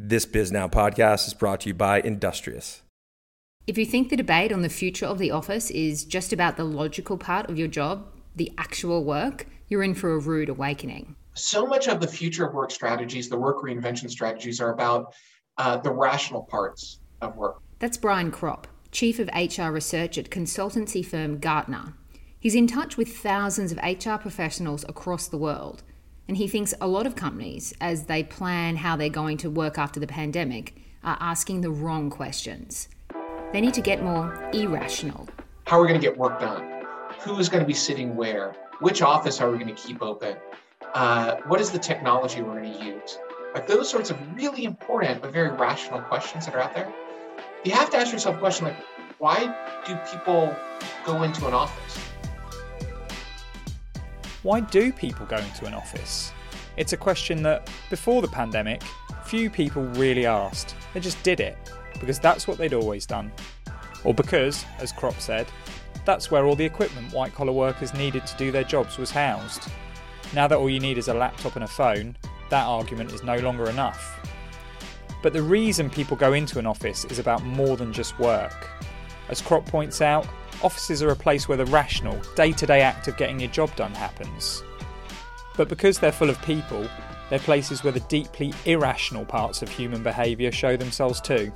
[0.00, 2.82] This Bisnow podcast is brought to you by Industrious.
[3.66, 6.62] If you think the debate on the future of the office is just about the
[6.62, 8.06] logical part of your job,
[8.36, 11.16] the actual work, you're in for a rude awakening.
[11.34, 15.14] So much of the future of work strategies, the work reinvention strategies, are about
[15.56, 17.60] uh, the rational parts of work.
[17.80, 21.94] That's Brian Kropp, Chief of HR Research at consultancy firm Gartner.
[22.38, 25.82] He's in touch with thousands of HR professionals across the world
[26.28, 29.78] and he thinks a lot of companies, as they plan how they're going to work
[29.78, 32.88] after the pandemic, are asking the wrong questions.
[33.52, 35.26] They need to get more irrational.
[35.66, 36.84] How are we going to get work done?
[37.20, 38.54] Who is going to be sitting where?
[38.80, 40.36] Which office are we going to keep open?
[40.92, 43.18] Uh, what is the technology we're going to use?
[43.54, 46.92] Like those sorts of really important but very rational questions that are out there.
[47.64, 48.76] You have to ask yourself a question like,
[49.18, 49.46] why
[49.86, 50.54] do people
[51.06, 51.98] go into an office?
[54.44, 56.32] Why do people go into an office?
[56.76, 58.82] It's a question that, before the pandemic,
[59.24, 60.76] few people really asked.
[60.94, 61.58] They just did it,
[61.98, 63.32] because that's what they'd always done.
[64.04, 65.48] Or because, as Kropp said,
[66.04, 69.68] that's where all the equipment white collar workers needed to do their jobs was housed.
[70.32, 72.16] Now that all you need is a laptop and a phone,
[72.50, 74.20] that argument is no longer enough.
[75.20, 78.68] But the reason people go into an office is about more than just work.
[79.28, 80.28] As Kropp points out,
[80.62, 83.74] offices are a place where the rational, day to day act of getting your job
[83.76, 84.62] done happens.
[85.56, 86.88] But because they're full of people,
[87.30, 91.52] they're places where the deeply irrational parts of human behaviour show themselves too.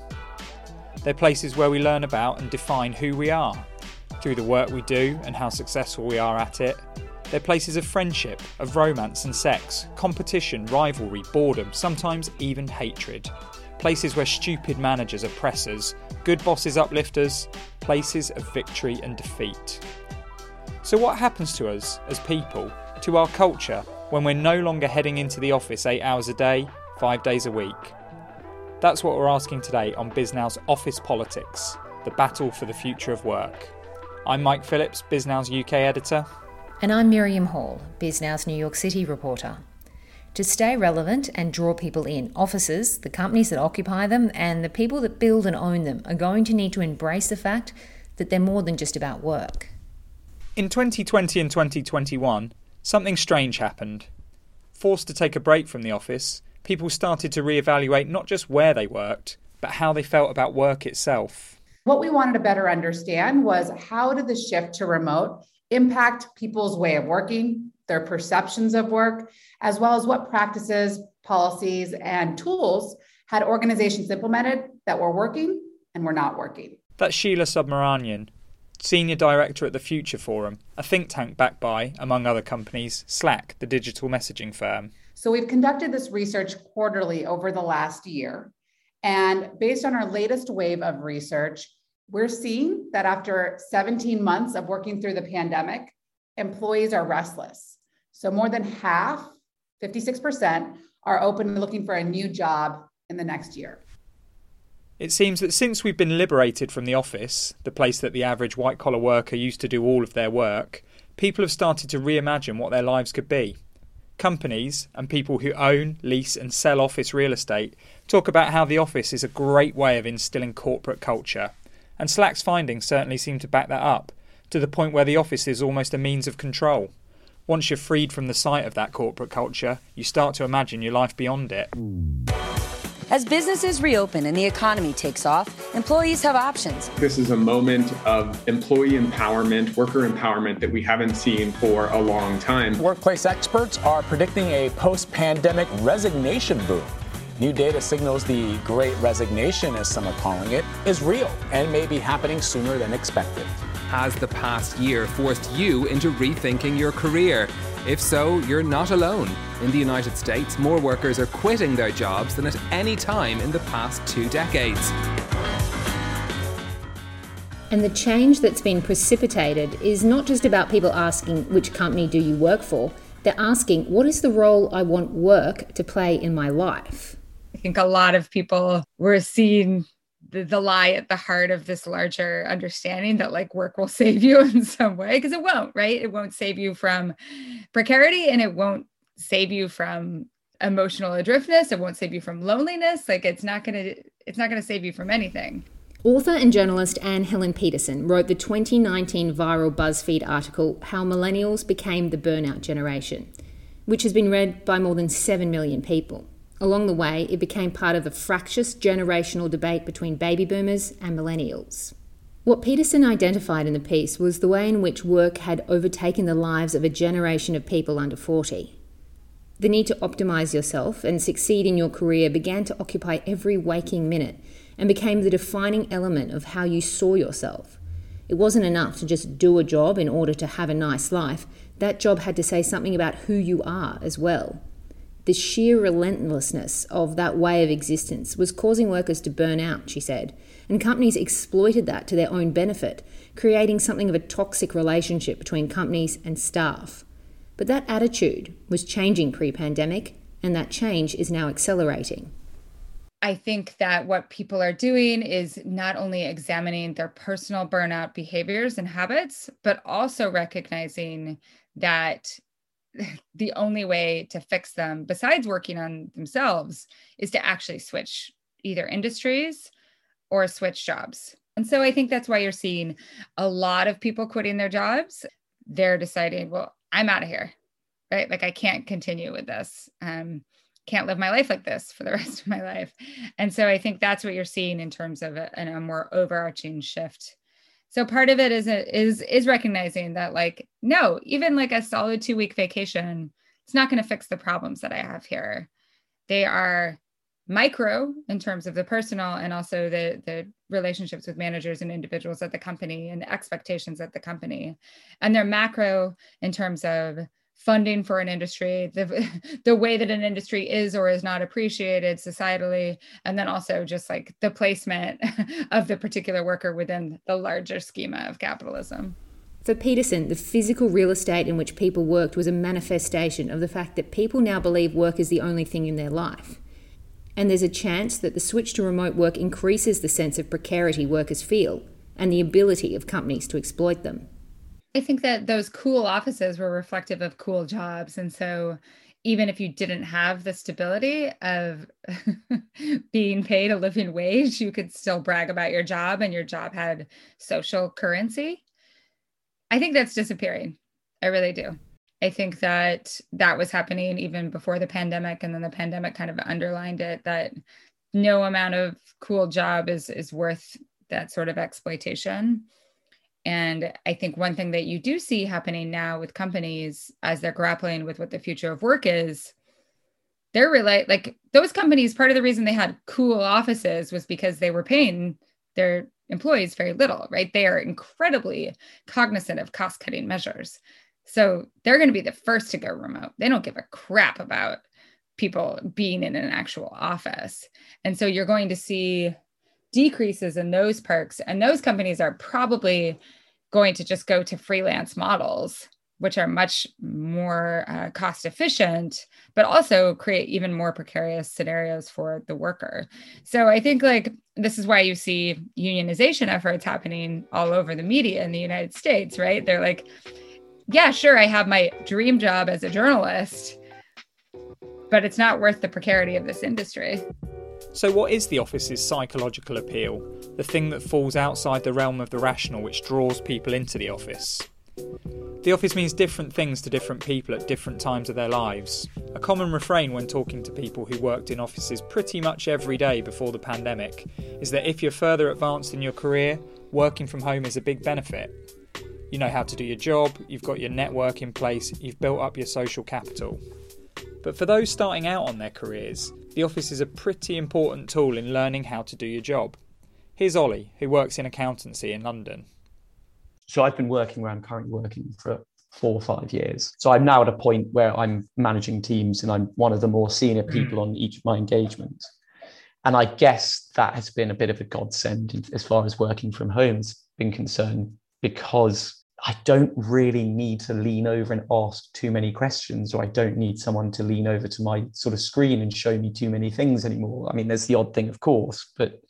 [1.05, 3.55] They're places where we learn about and define who we are,
[4.22, 6.77] through the work we do and how successful we are at it.
[7.31, 13.31] They're places of friendship, of romance and sex, competition, rivalry, boredom, sometimes even hatred
[13.83, 17.48] places where stupid managers oppress us, good bosses uplift us,
[17.83, 19.80] places of victory and defeat.
[20.83, 25.19] So, what happens to us as people, to our culture, when we're no longer heading
[25.19, 26.66] into the office eight hours a day,
[26.98, 27.92] five days a week?
[28.80, 33.25] That's what we're asking today on Bisnow's Office Politics, the battle for the future of
[33.25, 33.69] work.
[34.27, 36.25] I'm Mike Phillips, Bisnow's UK editor.
[36.81, 39.59] And I'm Miriam Hall, Bisnow's New York City reporter.
[40.34, 44.70] To stay relevant and draw people in, offices, the companies that occupy them, and the
[44.70, 47.75] people that build and own them are going to need to embrace the fact
[48.16, 49.69] that they're more than just about work.
[50.56, 54.06] In 2020 and 2021, something strange happened.
[54.72, 58.72] Forced to take a break from the office, people started to re-evaluate not just where
[58.72, 61.60] they worked, but how they felt about work itself.
[61.84, 66.78] What we wanted to better understand was how did the shift to remote impact people's
[66.78, 69.30] way of working, their perceptions of work,
[69.60, 75.60] as well as what practices, policies, and tools had organizations implemented that were working
[75.94, 76.78] and were not working.
[76.97, 78.30] That's Sheela Subramanian,
[78.80, 83.56] Senior Director at the Future Forum, a think tank backed by, among other companies, Slack,
[83.58, 84.92] the digital messaging firm.
[85.12, 88.53] So we've conducted this research quarterly over the last year.
[89.03, 91.69] And based on our latest wave of research,
[92.10, 95.92] we're seeing that after 17 months of working through the pandemic,
[96.36, 97.78] employees are restless.
[98.12, 99.27] So more than half,
[99.83, 103.81] 56%, are open to looking for a new job in the next year.
[104.99, 108.56] It seems that since we've been liberated from the office, the place that the average
[108.56, 110.84] white collar worker used to do all of their work,
[111.17, 113.56] people have started to reimagine what their lives could be.
[114.19, 117.75] Companies and people who own, lease, and sell office real estate
[118.06, 121.51] talk about how the office is a great way of instilling corporate culture.
[121.99, 124.12] And Slack's findings certainly seem to back that up,
[124.51, 126.91] to the point where the office is almost a means of control.
[127.47, 130.92] Once you're freed from the sight of that corporate culture, you start to imagine your
[130.92, 131.69] life beyond it.
[133.10, 136.88] As businesses reopen and the economy takes off, employees have options.
[136.97, 142.00] This is a moment of employee empowerment, worker empowerment that we haven't seen for a
[142.00, 142.78] long time.
[142.78, 146.84] Workplace experts are predicting a post pandemic resignation boom.
[147.41, 151.86] New data signals the great resignation, as some are calling it, is real and may
[151.88, 153.44] be happening sooner than expected.
[153.92, 157.47] Has the past year forced you into rethinking your career?
[157.86, 159.30] If so, you're not alone.
[159.60, 163.50] In the United States, more workers are quitting their jobs than at any time in
[163.50, 164.91] the past two decades.
[167.71, 172.18] And the change that's been precipitated is not just about people asking which company do
[172.18, 172.91] you work for,
[173.24, 177.16] they're asking what is the role I want work to play in my life?
[177.54, 179.84] I think a lot of people were seeing
[180.33, 184.23] the, the lie at the heart of this larger understanding that like work will save
[184.23, 186.01] you in some way because it won't right?
[186.01, 187.15] It won't save you from
[187.73, 188.87] precarity and it won't
[189.17, 190.27] save you from
[190.61, 191.73] emotional adriftness.
[191.73, 193.09] It won't save you from loneliness.
[193.09, 195.65] Like it's not going to it's not going to save you from anything.
[196.05, 202.11] Author and journalist Anne Helen Petersen wrote the 2019 viral BuzzFeed article, How Millennials Became
[202.11, 203.33] the Burnout Generation,
[203.84, 206.27] which has been read by more than 7 million people.
[206.62, 211.18] Along the way, it became part of the fractious generational debate between baby boomers and
[211.18, 211.92] millennials.
[212.44, 216.36] What Petersen identified in the piece was the way in which work had overtaken the
[216.36, 218.78] lives of a generation of people under 40.
[219.59, 224.09] The need to optimize yourself and succeed in your career began to occupy every waking
[224.09, 224.38] minute
[224.78, 227.76] and became the defining element of how you saw yourself.
[228.28, 231.44] It wasn't enough to just do a job in order to have a nice life,
[231.78, 234.62] that job had to say something about who you are as well.
[235.24, 240.01] The sheer relentlessness of that way of existence was causing workers to burn out, she
[240.01, 240.36] said,
[240.69, 245.69] and companies exploited that to their own benefit, creating something of a toxic relationship between
[245.69, 247.04] companies and staff.
[247.57, 252.33] But that attitude was changing pre pandemic, and that change is now accelerating.
[253.24, 258.78] I think that what people are doing is not only examining their personal burnout behaviors
[258.78, 261.38] and habits, but also recognizing
[261.76, 262.40] that
[263.35, 266.87] the only way to fix them, besides working on themselves,
[267.18, 269.71] is to actually switch either industries
[270.30, 271.35] or switch jobs.
[271.56, 272.97] And so I think that's why you're seeing
[273.37, 275.26] a lot of people quitting their jobs.
[275.66, 277.52] They're deciding, well, I'm out of here,
[278.11, 278.30] right?
[278.30, 279.88] Like I can't continue with this.
[280.00, 280.42] Um,
[280.87, 282.92] can't live my life like this for the rest of my life.
[283.38, 286.80] And so I think that's what you're seeing in terms of a, a more overarching
[286.80, 287.37] shift.
[287.92, 292.23] So part of it is is is recognizing that like no, even like a solid
[292.23, 293.30] 2 week vacation,
[293.66, 295.68] it's not going to fix the problems that I have here.
[296.26, 296.99] They are
[297.49, 302.40] micro in terms of the personal and also the the relationships with managers and individuals
[302.40, 304.78] at the company and the expectations at the company
[305.21, 307.18] and they're macro in terms of
[307.54, 309.28] funding for an industry, the
[309.64, 314.11] the way that an industry is or is not appreciated societally, and then also just
[314.11, 315.21] like the placement
[315.71, 319.16] of the particular worker within the larger schema of capitalism.
[319.64, 323.69] For Petersen, the physical real estate in which people worked was a manifestation of the
[323.69, 326.59] fact that people now believe work is the only thing in their life.
[327.37, 331.07] And there's a chance that the switch to remote work increases the sense of precarity
[331.07, 331.83] workers feel
[332.16, 334.28] and the ability of companies to exploit them.
[334.94, 338.18] I think that those cool offices were reflective of cool jobs.
[338.18, 338.78] And so
[339.25, 341.87] even if you didn't have the stability of
[343.12, 346.75] being paid a living wage, you could still brag about your job and your job
[346.75, 347.06] had
[347.38, 348.64] social currency.
[349.71, 350.76] I think that's disappearing.
[351.23, 351.78] I really do.
[352.21, 356.30] I think that that was happening even before the pandemic and then the pandemic kind
[356.30, 357.52] of underlined it that
[358.12, 360.76] no amount of cool job is is worth
[361.09, 362.62] that sort of exploitation
[363.44, 367.52] and I think one thing that you do see happening now with companies as they're
[367.52, 369.52] grappling with what the future of work is,
[370.52, 374.59] they're really like those companies, part of the reason they had cool offices was because
[374.59, 375.37] they were paying
[375.76, 377.52] their employees very little, right?
[377.52, 378.75] They are incredibly
[379.06, 380.78] cognizant of cost cutting measures.
[381.25, 383.33] So they're going to be the first to go remote.
[383.38, 384.78] They don't give a crap about
[385.37, 387.68] people being in an actual office.
[388.04, 389.35] And so you're going to see
[389.92, 391.40] decreases in those perks.
[391.40, 393.18] And those companies are probably
[393.71, 399.64] going to just go to freelance models, which are much more uh, cost efficient, but
[399.64, 403.09] also create even more precarious scenarios for the worker.
[403.44, 408.02] So I think like this is why you see unionization efforts happening all over the
[408.02, 409.64] media in the United States, right?
[409.64, 410.06] They're like,
[410.88, 413.78] yeah, sure, I have my dream job as a journalist,
[415.11, 417.21] but it's not worth the precarity of this industry.
[417.94, 420.21] So, what is the office's psychological appeal?
[420.57, 424.09] The thing that falls outside the realm of the rational which draws people into the
[424.09, 424.67] office?
[425.62, 429.07] The office means different things to different people at different times of their lives.
[429.35, 433.21] A common refrain when talking to people who worked in offices pretty much every day
[433.21, 434.25] before the pandemic
[434.62, 436.59] is that if you're further advanced in your career,
[436.93, 438.50] working from home is a big benefit.
[439.31, 442.40] You know how to do your job, you've got your network in place, you've built
[442.40, 443.61] up your social capital.
[444.43, 448.37] But for those starting out on their careers, the office is a pretty important tool
[448.37, 449.76] in learning how to do your job.
[450.35, 452.66] Here's Ollie, who works in accountancy in London.
[453.66, 456.92] So I've been working where I'm currently working for four or five years.
[456.99, 460.09] So I'm now at a point where I'm managing teams and I'm one of the
[460.09, 460.73] more senior mm.
[460.73, 462.26] people on each of my engagements.
[463.04, 466.52] And I guess that has been a bit of a godsend as far as working
[466.52, 472.13] from home has been concerned because I don't really need to lean over and ask
[472.13, 475.41] too many questions, or I don't need someone to lean over to my sort of
[475.41, 477.49] screen and show me too many things anymore.
[477.51, 479.21] I mean, there's the odd thing, of course, but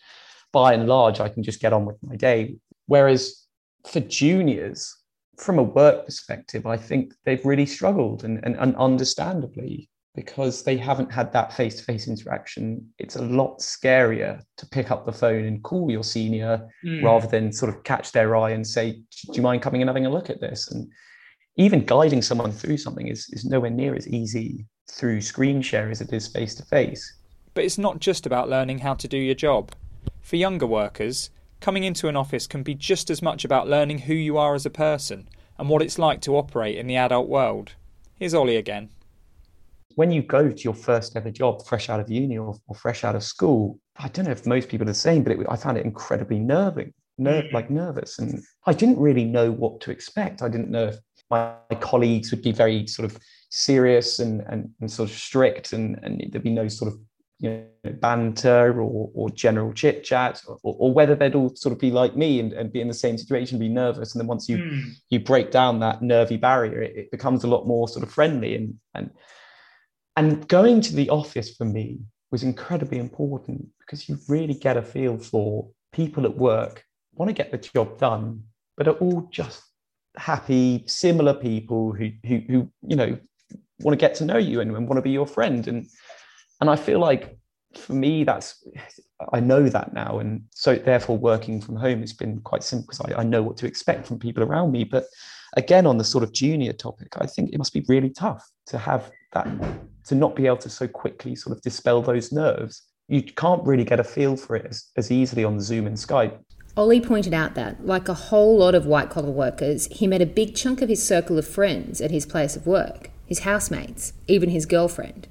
[0.52, 2.56] by and large, I can just get on with my day.
[2.86, 3.46] Whereas
[3.86, 4.94] for juniors,
[5.38, 10.76] from a work perspective, I think they've really struggled and, and, and understandably because they
[10.76, 12.86] haven't had that face to face interaction.
[12.98, 17.02] It's a lot scarier to pick up the phone and call your senior mm.
[17.02, 20.06] rather than sort of catch their eye and say, Do you mind coming and having
[20.06, 20.70] a look at this?
[20.70, 20.90] And
[21.56, 26.00] even guiding someone through something is, is nowhere near as easy through screen share as
[26.00, 27.16] it is face to face.
[27.54, 29.72] But it's not just about learning how to do your job.
[30.20, 34.14] For younger workers, coming into an office can be just as much about learning who
[34.14, 35.28] you are as a person
[35.58, 37.72] and what it's like to operate in the adult world.
[38.18, 38.90] Here's Ollie again.
[39.96, 43.04] When you go to your first ever job, fresh out of uni or, or fresh
[43.04, 45.56] out of school, I don't know if most people are the same, but it, I
[45.56, 48.18] found it incredibly nerving, ner- like nervous.
[48.18, 50.42] And I didn't really know what to expect.
[50.42, 50.96] I didn't know if
[51.30, 53.18] my colleagues would be very sort of
[53.50, 56.98] serious and, and, and sort of strict and, and there'd be no sort of
[57.42, 61.80] you know, banter or, or general chit chat, or, or, whether they'd all sort of
[61.80, 64.14] be like me and, and be in the same situation, be nervous.
[64.14, 64.92] And then once you mm.
[65.10, 68.54] you break down that nervy barrier, it, it, becomes a lot more sort of friendly.
[68.54, 69.10] And and
[70.16, 72.00] and going to the office for me
[72.30, 77.34] was incredibly important because you really get a feel for people at work want to
[77.34, 78.42] get the job done,
[78.76, 79.62] but are all just
[80.16, 83.18] happy, similar people who who, who you know
[83.80, 85.86] want to get to know you and, and want to be your friend and
[86.60, 87.36] and I feel like
[87.76, 88.64] for me, that's
[89.32, 93.12] I know that now, and so therefore working from home has been quite simple because
[93.12, 94.84] I, I know what to expect from people around me.
[94.84, 95.04] But
[95.54, 98.78] again, on the sort of junior topic, I think it must be really tough to
[98.78, 99.48] have that
[100.04, 102.82] to not be able to so quickly sort of dispel those nerves.
[103.08, 106.38] You can't really get a feel for it as, as easily on Zoom and Skype.
[106.76, 110.26] Ollie pointed out that, like a whole lot of white collar workers, he met a
[110.26, 114.48] big chunk of his circle of friends at his place of work, his housemates, even
[114.48, 115.28] his girlfriend.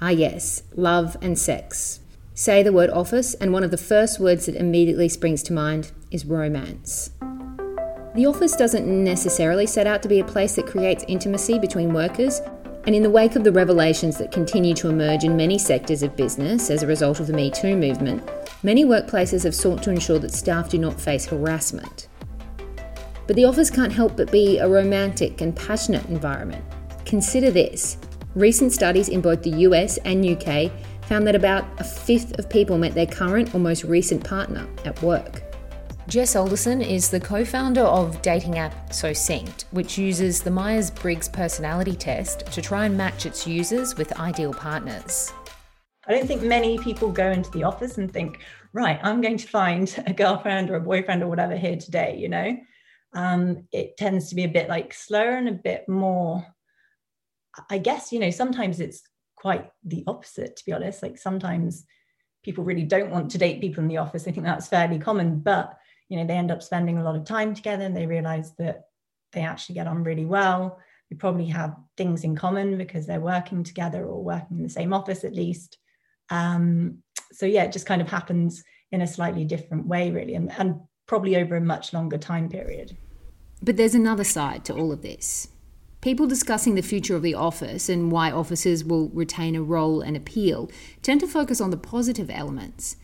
[0.00, 2.00] Ah, yes, love and sex.
[2.32, 5.92] Say the word office, and one of the first words that immediately springs to mind
[6.10, 7.10] is romance.
[8.18, 12.40] The office doesn't necessarily set out to be a place that creates intimacy between workers,
[12.84, 16.16] and in the wake of the revelations that continue to emerge in many sectors of
[16.16, 18.28] business as a result of the Me Too movement,
[18.64, 22.08] many workplaces have sought to ensure that staff do not face harassment.
[23.28, 26.64] But the office can't help but be a romantic and passionate environment.
[27.04, 27.98] Consider this
[28.34, 30.72] Recent studies in both the US and UK
[31.02, 35.00] found that about a fifth of people met their current or most recent partner at
[35.02, 35.47] work.
[36.08, 40.90] Jess Alderson is the co founder of dating app So Syncd, which uses the Myers
[40.90, 45.30] Briggs personality test to try and match its users with ideal partners.
[46.06, 48.38] I don't think many people go into the office and think,
[48.72, 52.30] right, I'm going to find a girlfriend or a boyfriend or whatever here today, you
[52.30, 52.56] know?
[53.12, 56.42] Um, it tends to be a bit like slower and a bit more
[57.68, 59.02] I guess, you know, sometimes it's
[59.36, 61.02] quite the opposite, to be honest.
[61.02, 61.84] Like sometimes
[62.42, 64.26] people really don't want to date people in the office.
[64.26, 65.76] I think that's fairly common, but,
[66.08, 68.86] you know, they end up spending a lot of time together and they realize that
[69.32, 70.78] they actually get on really well.
[71.10, 74.92] They probably have things in common because they're working together or working in the same
[74.92, 75.78] office at least.
[76.30, 80.50] Um, so, yeah, it just kind of happens in a slightly different way, really, and,
[80.58, 82.96] and probably over a much longer time period.
[83.62, 85.48] But there's another side to all of this.
[86.00, 90.16] People discussing the future of the office and why offices will retain a role and
[90.16, 90.70] appeal
[91.02, 92.96] tend to focus on the positive elements.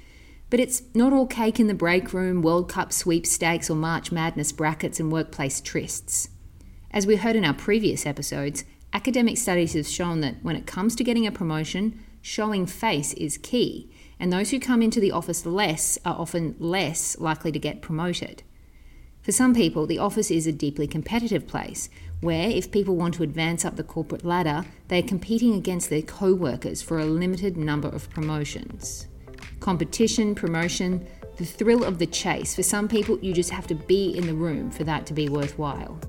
[0.55, 4.53] But it's not all cake in the break room, World Cup sweepstakes, or March Madness
[4.53, 6.29] brackets and workplace trysts.
[6.93, 10.95] As we heard in our previous episodes, academic studies have shown that when it comes
[10.95, 15.45] to getting a promotion, showing face is key, and those who come into the office
[15.45, 18.45] less are often less likely to get promoted.
[19.23, 21.89] For some people, the office is a deeply competitive place
[22.21, 26.03] where, if people want to advance up the corporate ladder, they are competing against their
[26.03, 29.09] co workers for a limited number of promotions.
[29.61, 31.07] Competition, promotion,
[31.37, 32.55] the thrill of the chase.
[32.55, 35.29] For some people, you just have to be in the room for that to be
[35.29, 36.01] worthwhile.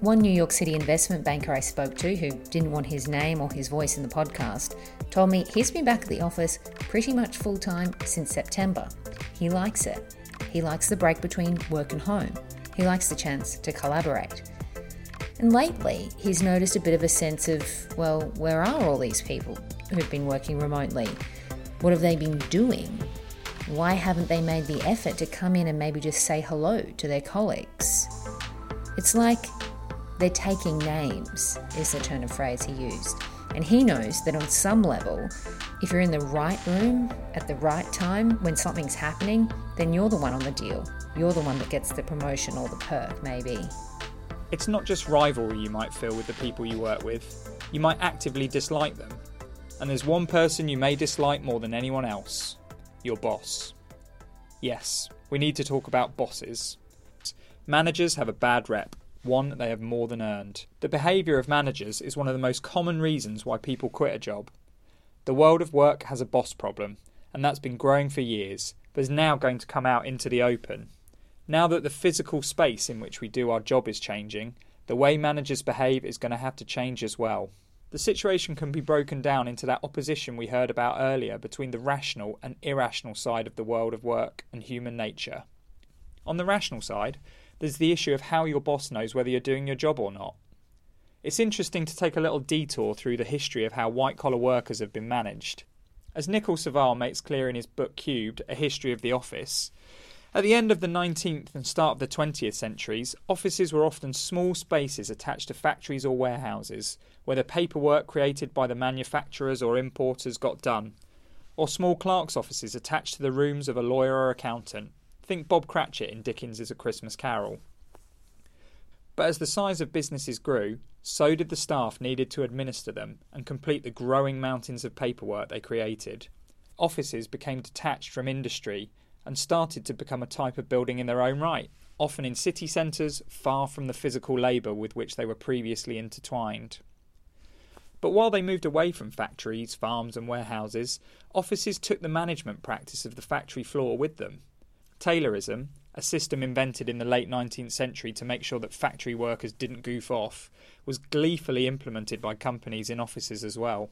[0.00, 3.52] One New York City investment banker I spoke to, who didn't want his name or
[3.52, 4.74] his voice in the podcast,
[5.10, 8.88] told me he's been back at the office pretty much full time since September.
[9.38, 10.16] He likes it.
[10.50, 12.34] He likes the break between work and home.
[12.76, 14.42] He likes the chance to collaborate.
[15.38, 17.64] And lately, he's noticed a bit of a sense of,
[17.96, 19.56] well, where are all these people
[19.90, 21.08] who've been working remotely?
[21.82, 22.96] What have they been doing?
[23.66, 27.08] Why haven't they made the effort to come in and maybe just say hello to
[27.08, 28.06] their colleagues?
[28.96, 29.44] It's like
[30.20, 33.20] they're taking names, is the turn of phrase he used.
[33.56, 35.28] And he knows that on some level,
[35.82, 40.08] if you're in the right room at the right time when something's happening, then you're
[40.08, 40.88] the one on the deal.
[41.16, 43.58] You're the one that gets the promotion or the perk, maybe.
[44.52, 47.98] It's not just rivalry you might feel with the people you work with, you might
[48.00, 49.10] actively dislike them.
[49.82, 52.56] And there's one person you may dislike more than anyone else
[53.02, 53.74] your boss.
[54.60, 56.78] Yes, we need to talk about bosses.
[57.66, 60.66] Managers have a bad rep, one they have more than earned.
[60.78, 64.20] The behaviour of managers is one of the most common reasons why people quit a
[64.20, 64.52] job.
[65.24, 66.96] The world of work has a boss problem,
[67.34, 70.44] and that's been growing for years, but is now going to come out into the
[70.44, 70.90] open.
[71.48, 74.54] Now that the physical space in which we do our job is changing,
[74.86, 77.50] the way managers behave is going to have to change as well.
[77.92, 81.78] The situation can be broken down into that opposition we heard about earlier between the
[81.78, 85.44] rational and irrational side of the world of work and human nature.
[86.24, 87.18] On the rational side,
[87.58, 90.36] there's the issue of how your boss knows whether you're doing your job or not.
[91.22, 94.78] It's interesting to take a little detour through the history of how white collar workers
[94.78, 95.64] have been managed.
[96.14, 99.70] As Nikil Saval makes clear in his book Cubed, A History of the Office,
[100.34, 104.14] at the end of the 19th and start of the 20th centuries, offices were often
[104.14, 109.76] small spaces attached to factories or warehouses, where the paperwork created by the manufacturers or
[109.76, 110.94] importers got done,
[111.56, 114.92] or small clerks' offices attached to the rooms of a lawyer or accountant.
[115.22, 117.58] Think Bob Cratchit in Dickens' A Christmas Carol.
[119.14, 123.18] But as the size of businesses grew, so did the staff needed to administer them
[123.32, 126.28] and complete the growing mountains of paperwork they created.
[126.78, 128.90] Offices became detached from industry
[129.24, 132.66] and started to become a type of building in their own right, often in city
[132.66, 136.78] centres, far from the physical labour with which they were previously intertwined.
[138.00, 140.98] But while they moved away from factories, farms, and warehouses,
[141.34, 144.40] offices took the management practice of the factory floor with them.
[144.98, 149.52] Taylorism, a system invented in the late 19th century to make sure that factory workers
[149.52, 150.50] didn't goof off,
[150.84, 153.90] was gleefully implemented by companies in offices as well.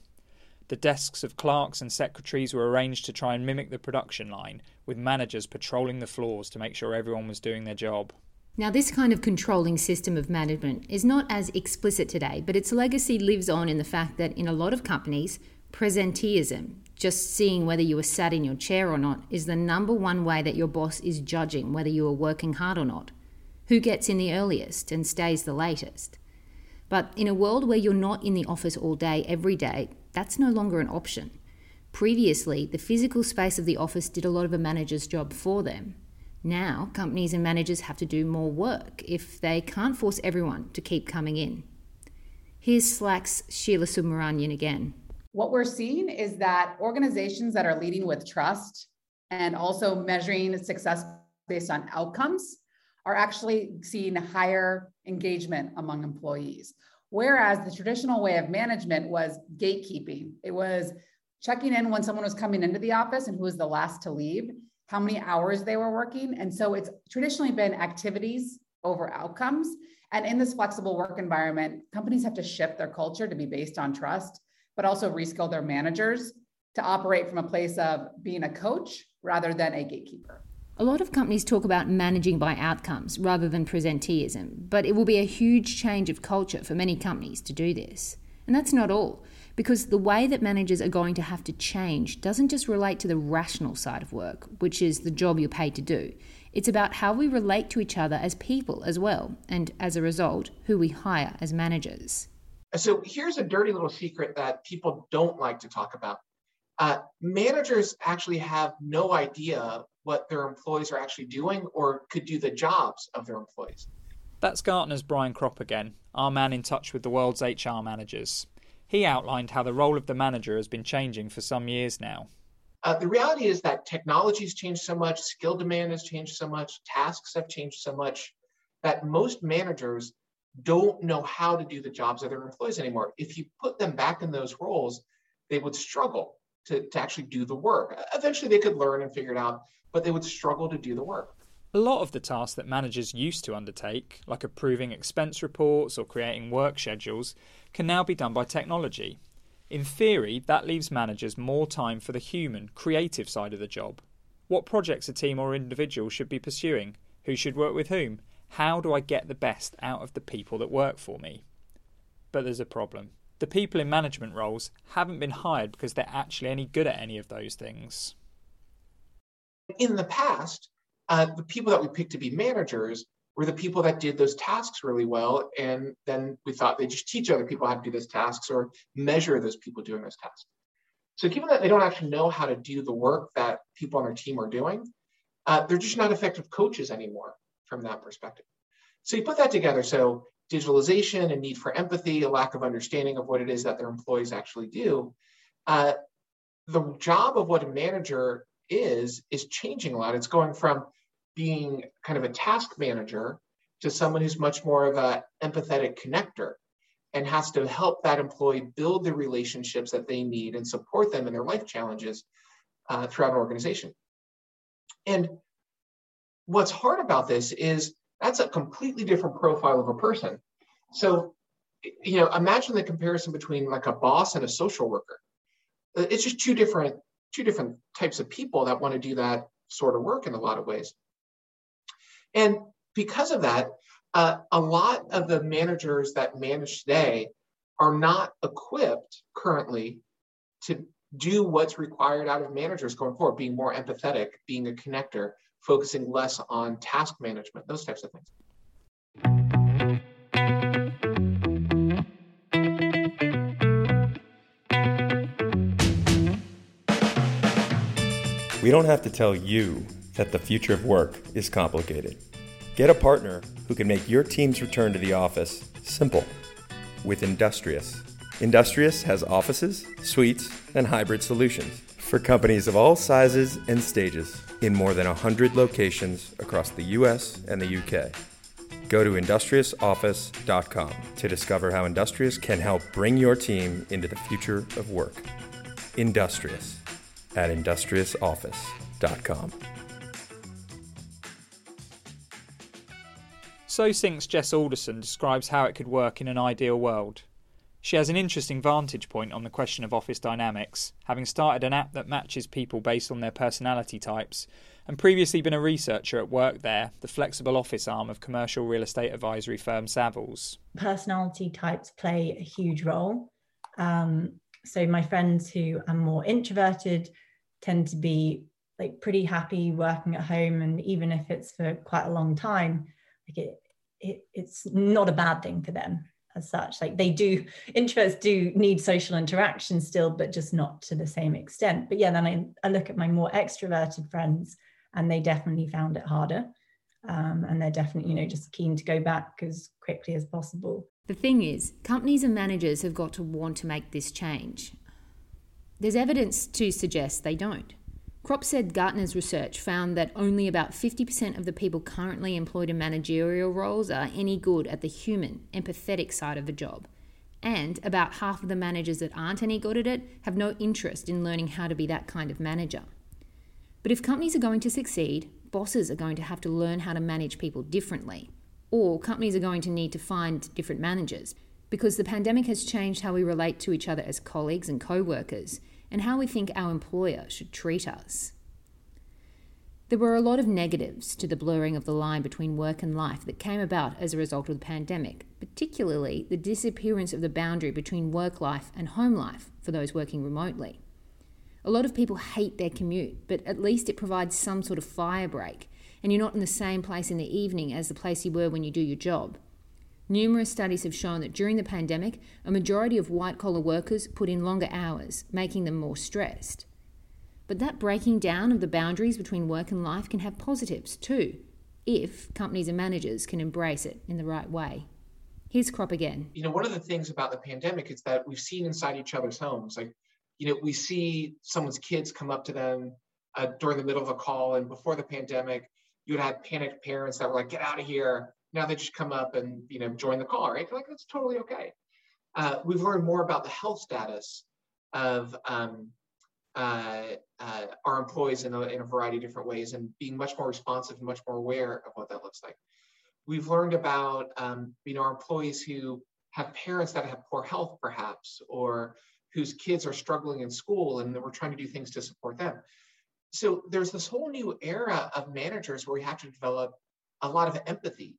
[0.71, 4.63] The desks of clerks and secretaries were arranged to try and mimic the production line,
[4.87, 8.13] with managers patrolling the floors to make sure everyone was doing their job.
[8.57, 12.71] Now, this kind of controlling system of management is not as explicit today, but its
[12.71, 15.41] legacy lives on in the fact that in a lot of companies,
[15.73, 19.93] presenteeism, just seeing whether you are sat in your chair or not, is the number
[19.93, 23.11] one way that your boss is judging whether you are working hard or not.
[23.67, 26.17] Who gets in the earliest and stays the latest?
[26.89, 30.39] But in a world where you're not in the office all day, every day, that's
[30.39, 31.31] no longer an option.
[31.93, 35.63] Previously, the physical space of the office did a lot of a manager's job for
[35.63, 35.95] them.
[36.43, 40.81] Now, companies and managers have to do more work if they can't force everyone to
[40.81, 41.65] keep coming in.
[42.59, 44.95] Here's Slack's Sheela Subramanian again.
[45.33, 48.89] What we're seeing is that organizations that are leading with trust
[49.31, 51.05] and also measuring success
[51.49, 52.59] based on outcomes
[53.07, 56.75] are actually seeing higher engagement among employees.
[57.11, 60.93] Whereas the traditional way of management was gatekeeping, it was
[61.43, 64.11] checking in when someone was coming into the office and who was the last to
[64.11, 64.51] leave,
[64.87, 66.39] how many hours they were working.
[66.39, 69.69] And so it's traditionally been activities over outcomes.
[70.13, 73.79] And in this flexible work environment, companies have to shift their culture to be based
[73.79, 74.41] on trust,
[74.77, 76.33] but also reskill their managers
[76.77, 80.43] to operate from a place of being a coach rather than a gatekeeper.
[80.81, 85.05] A lot of companies talk about managing by outcomes rather than presenteeism, but it will
[85.05, 88.17] be a huge change of culture for many companies to do this.
[88.47, 89.23] And that's not all,
[89.57, 93.09] because the way that managers are going to have to change doesn't just relate to
[93.09, 96.15] the rational side of work, which is the job you're paid to do.
[96.55, 100.03] It's about how we relate to each other as people as well, and as a
[100.03, 102.29] result, who we hire as managers.
[102.75, 106.21] So here's a dirty little secret that people don't like to talk about.
[106.79, 112.39] Uh, managers actually have no idea what their employees are actually doing or could do
[112.39, 113.89] the jobs of their employees.
[114.41, 118.47] That's Gartner's Brian Kropp again, our man in touch with the world's HR managers.
[118.87, 122.29] He outlined how the role of the manager has been changing for some years now.
[122.83, 126.49] Uh, the reality is that technology has changed so much, skill demand has changed so
[126.49, 128.35] much, tasks have changed so much
[128.83, 130.15] that most managers
[130.63, 133.13] don't know how to do the jobs of their employees anymore.
[133.19, 135.03] If you put them back in those roles,
[135.51, 137.99] they would struggle to, to actually do the work.
[138.15, 141.03] Eventually, they could learn and figure it out, but they would struggle to do the
[141.03, 141.37] work.
[141.73, 146.05] A lot of the tasks that managers used to undertake, like approving expense reports or
[146.05, 147.35] creating work schedules,
[147.73, 149.21] can now be done by technology.
[149.69, 154.01] In theory, that leaves managers more time for the human, creative side of the job.
[154.49, 156.97] What projects a team or individual should be pursuing?
[157.27, 158.21] Who should work with whom?
[158.49, 161.45] How do I get the best out of the people that work for me?
[162.33, 163.11] But there's a problem.
[163.41, 167.19] The people in management roles haven't been hired because they're actually any good at any
[167.19, 168.15] of those things
[169.79, 170.69] in the past,
[171.09, 173.05] uh, the people that we picked to be managers
[173.37, 175.51] were the people that did those tasks really well.
[175.59, 178.71] And then we thought they just teach other people how to do those tasks or
[178.95, 180.47] measure those people doing those tasks.
[181.17, 184.07] So given that they don't actually know how to do the work that people on
[184.07, 184.85] their team are doing,
[185.47, 187.35] uh, they're just not effective coaches anymore
[187.67, 188.47] from that perspective.
[189.03, 189.83] So you put that together.
[189.83, 193.79] So digitalization and need for empathy, a lack of understanding of what it is that
[193.79, 195.15] their employees actually do.
[195.67, 195.93] Uh,
[196.67, 200.15] the job of what a manager is is changing a lot.
[200.15, 200.85] It's going from
[201.35, 203.39] being kind of a task manager
[203.81, 206.53] to someone who's much more of a empathetic connector
[207.13, 211.27] and has to help that employee build the relationships that they need and support them
[211.27, 212.25] in their life challenges
[212.89, 213.93] uh, throughout an organization.
[215.07, 215.29] And
[216.47, 220.41] what's hard about this is that's a completely different profile of a person.
[220.93, 221.35] So
[222.05, 225.19] you know, imagine the comparison between like a boss and a social worker.
[225.97, 226.97] It's just two different
[227.35, 230.41] two different types of people that want to do that sort of work in a
[230.41, 230.95] lot of ways.
[232.35, 232.59] And
[232.95, 233.69] because of that,
[234.15, 237.29] uh, a lot of the managers that manage today
[237.79, 240.01] are not equipped currently
[240.65, 245.33] to do what's required out of managers going forward, being more empathetic, being a connector,
[245.61, 248.27] focusing less on task management, those types of things.
[258.63, 262.19] We don't have to tell you that the future of work is complicated.
[262.77, 266.25] Get a partner who can make your team's return to the office simple
[267.05, 268.03] with Industrious.
[268.41, 274.75] Industrious has offices, suites, and hybrid solutions for companies of all sizes and stages in
[274.75, 278.11] more than 100 locations across the US and the UK.
[278.89, 284.67] Go to industriousoffice.com to discover how Industrious can help bring your team into the future
[284.77, 285.15] of work.
[285.97, 286.79] Industrious
[287.37, 289.53] at industriousoffice.com.
[293.67, 297.23] So Syncd's Jess Alderson describes how it could work in an ideal world.
[297.83, 301.73] She has an interesting vantage point on the question of office dynamics, having started an
[301.73, 304.47] app that matches people based on their personality types,
[304.87, 309.13] and previously been a researcher at Workthere, the flexible office arm of commercial real estate
[309.13, 310.59] advisory firm Savills.
[310.77, 313.33] Personality types play a huge role.
[313.79, 314.33] Um,
[314.65, 317.09] so my friends who are more introverted
[317.63, 318.45] tend to be
[318.79, 322.87] like pretty happy working at home and even if it's for quite a long time
[323.29, 323.63] like it,
[324.01, 326.05] it it's not a bad thing for them
[326.37, 330.95] as such like they do introverts do need social interaction still but just not to
[330.95, 334.57] the same extent but yeah then I, I look at my more extroverted friends
[334.95, 336.47] and they definitely found it harder
[337.09, 340.87] um, and they're definitely you know just keen to go back as quickly as possible
[341.11, 344.77] the thing is, companies and managers have got to want to make this change.
[345.81, 347.75] There's evidence to suggest they don't.
[348.31, 352.79] Kropp said Gartner's research found that only about 50% of the people currently employed in
[352.79, 356.87] managerial roles are any good at the human, empathetic side of the job.
[357.43, 361.09] And about half of the managers that aren't any good at it have no interest
[361.09, 362.83] in learning how to be that kind of manager.
[363.83, 366.93] But if companies are going to succeed, bosses are going to have to learn how
[366.93, 368.31] to manage people differently
[368.71, 371.35] or companies are going to need to find different managers
[371.69, 375.03] because the pandemic has changed how we relate to each other as colleagues and co
[375.03, 378.33] workers and how we think our employer should treat us.
[379.89, 382.97] There were a lot of negatives to the blurring of the line between work and
[382.97, 387.29] life that came about as a result of the pandemic, particularly the disappearance of the
[387.29, 390.81] boundary between work life and home life for those working remotely.
[391.65, 394.85] A lot of people hate their commute, but at least it provides some sort of
[394.85, 395.69] fire break
[396.03, 398.49] and you're not in the same place in the evening as the place you were
[398.49, 399.37] when you do your job.
[400.11, 404.29] Numerous studies have shown that during the pandemic, a majority of white collar workers put
[404.29, 406.67] in longer hours, making them more stressed.
[407.47, 411.39] But that breaking down of the boundaries between work and life can have positives too,
[411.87, 414.87] if companies and managers can embrace it in the right way.
[415.49, 416.29] Here's Kropp again.
[416.35, 419.15] You know, one of the things about the pandemic is that we've seen inside each
[419.15, 419.77] other's homes.
[419.77, 419.95] Like,
[420.39, 422.93] you know, we see someone's kids come up to them
[423.37, 425.71] uh, during the middle of a call, and before the pandemic,
[426.05, 428.35] you would have panicked parents that were like, get out of here.
[428.53, 430.71] Now they just come up and, you know, join the call, right?
[430.73, 431.73] Like, that's totally okay.
[432.35, 434.45] Uh, we've learned more about the health status
[434.93, 435.89] of um,
[436.55, 437.03] uh,
[437.39, 440.49] uh, our employees in a, in a variety of different ways and being much more
[440.49, 442.57] responsive and much more aware of what that looks like.
[443.27, 447.79] We've learned about, um, you know, our employees who have parents that have poor health
[447.81, 448.97] perhaps, or
[449.35, 452.61] whose kids are struggling in school and we're trying to do things to support them
[453.33, 456.75] so there's this whole new era of managers where we have to develop
[457.23, 458.17] a lot of empathy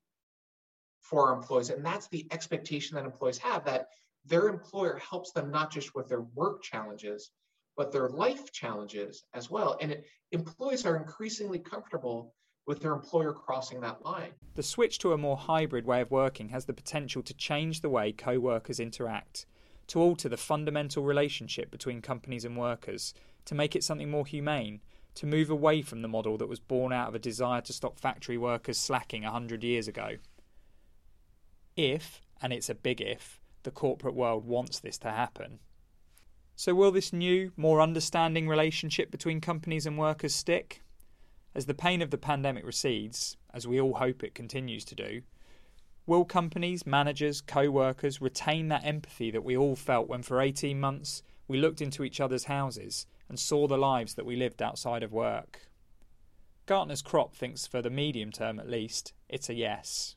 [1.01, 3.87] for our employees and that's the expectation that employees have that
[4.25, 7.31] their employer helps them not just with their work challenges
[7.75, 12.33] but their life challenges as well and it, employees are increasingly comfortable
[12.67, 14.31] with their employer crossing that line.
[14.55, 17.89] The switch to a more hybrid way of working has the potential to change the
[17.89, 19.45] way co workers interact,
[19.87, 23.13] to alter the fundamental relationship between companies and workers,
[23.45, 24.81] to make it something more humane,
[25.15, 27.99] to move away from the model that was born out of a desire to stop
[27.99, 30.15] factory workers slacking a hundred years ago.
[31.75, 35.59] If, and it's a big if, the corporate world wants this to happen.
[36.55, 40.83] So, will this new, more understanding relationship between companies and workers stick?
[41.55, 45.21] As the pain of the pandemic recedes, as we all hope it continues to do,
[46.05, 50.79] will companies, managers, co workers retain that empathy that we all felt when for 18
[50.79, 55.03] months we looked into each other's houses and saw the lives that we lived outside
[55.03, 55.67] of work.
[56.65, 60.15] Gartner's Kropp thinks for the medium term at least, it's a yes.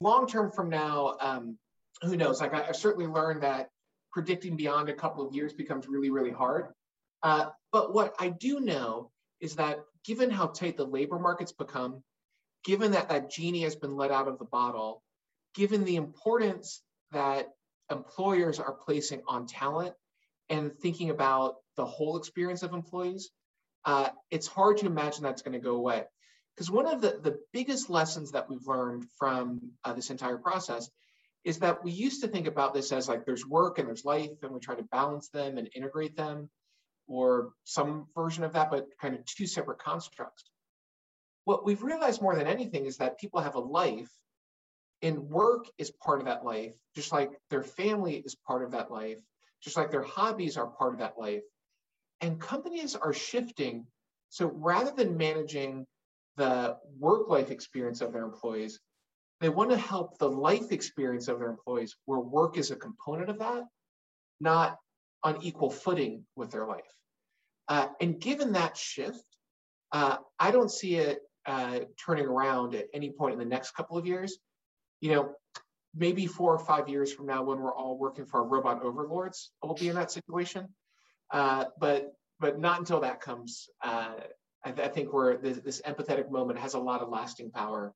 [0.00, 1.58] Long term from now, um,
[2.02, 2.40] who knows?
[2.40, 3.70] Like I, have certainly learned that
[4.12, 6.68] predicting beyond a couple of years becomes really, really hard.
[7.22, 12.02] Uh, but what I do know is that given how tight the labor market's become,
[12.64, 15.02] given that that genie has been let out of the bottle,
[15.54, 16.82] given the importance
[17.12, 17.48] that
[17.90, 19.94] employers are placing on talent
[20.48, 23.30] and thinking about the whole experience of employees,
[23.84, 26.04] uh, it's hard to imagine that's going to go away.
[26.58, 30.90] Because one of the, the biggest lessons that we've learned from uh, this entire process
[31.44, 34.32] is that we used to think about this as like there's work and there's life,
[34.42, 36.50] and we try to balance them and integrate them,
[37.06, 40.42] or some version of that, but kind of two separate constructs.
[41.44, 44.10] What we've realized more than anything is that people have a life,
[45.00, 48.90] and work is part of that life, just like their family is part of that
[48.90, 49.20] life,
[49.62, 51.44] just like their hobbies are part of that life.
[52.20, 53.86] And companies are shifting.
[54.30, 55.86] So rather than managing
[56.38, 58.80] the work life experience of their employees,
[59.40, 63.28] they want to help the life experience of their employees where work is a component
[63.28, 63.64] of that,
[64.40, 64.78] not
[65.22, 66.80] on equal footing with their life.
[67.68, 69.22] Uh, and given that shift,
[69.92, 73.98] uh, I don't see it uh, turning around at any point in the next couple
[73.98, 74.38] of years.
[75.00, 75.34] You know,
[75.94, 79.50] maybe four or five years from now, when we're all working for our robot overlords,
[79.62, 80.68] we'll be in that situation.
[81.30, 83.68] Uh, but but not until that comes.
[84.64, 87.94] I, th- I, think where this, this, empathetic moment has a lot of lasting power,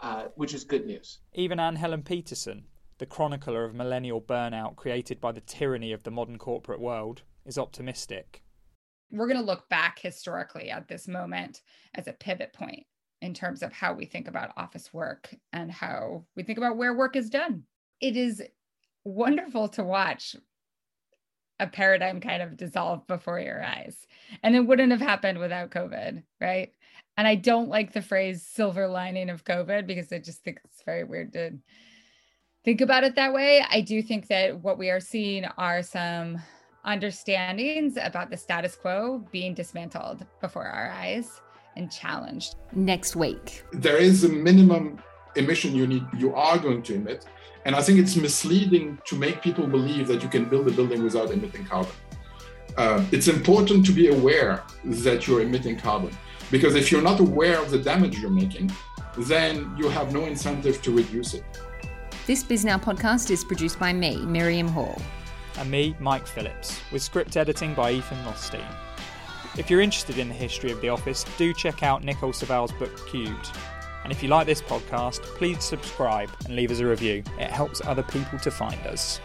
[0.00, 1.20] uh, which is good news.
[1.34, 2.64] Even Anne Helen Petersen,
[2.98, 7.58] the chronicler of millennial burnout created by the tyranny of the modern corporate world, is
[7.58, 8.42] optimistic.
[9.10, 11.62] We're going to look back historically at this moment
[11.94, 12.86] as a pivot point
[13.22, 16.94] in terms of how we think about office work and how we think about where
[16.94, 17.64] work is done.
[18.00, 18.42] It is
[19.04, 20.36] wonderful to watch
[21.60, 24.06] a paradigm kind of dissolve before your eyes.
[24.42, 26.72] And it wouldn't have happened without COVID, right?
[27.16, 30.82] And I don't like the phrase silver lining of COVID because I just think it's
[30.82, 31.52] very weird to
[32.64, 33.64] think about it that way.
[33.68, 36.38] I do think that what we are seeing are some
[36.84, 41.40] understandings about the status quo being dismantled before our eyes
[41.76, 42.56] and challenged.
[42.72, 43.64] Next week.
[43.72, 45.02] There is a minimum
[45.36, 47.26] emission you need you are going to emit
[47.64, 51.02] and I think it's misleading to make people believe that you can build a building
[51.02, 51.92] without emitting carbon.
[52.76, 56.16] Uh, it's important to be aware that you're emitting carbon
[56.50, 58.70] because if you're not aware of the damage you're making,
[59.18, 61.44] then you have no incentive to reduce it.
[62.26, 65.00] This Bisnow podcast is produced by me, Miriam Hall.
[65.58, 68.64] And me, Mike Phillips, with script editing by Ethan Rothstein.
[69.58, 72.96] If you're interested in the history of The Office, do check out Nikil Saval's book
[73.10, 73.50] Cubed.
[74.02, 77.22] And if you like this podcast, please subscribe and leave us a review.
[77.38, 79.20] It helps other people to find us.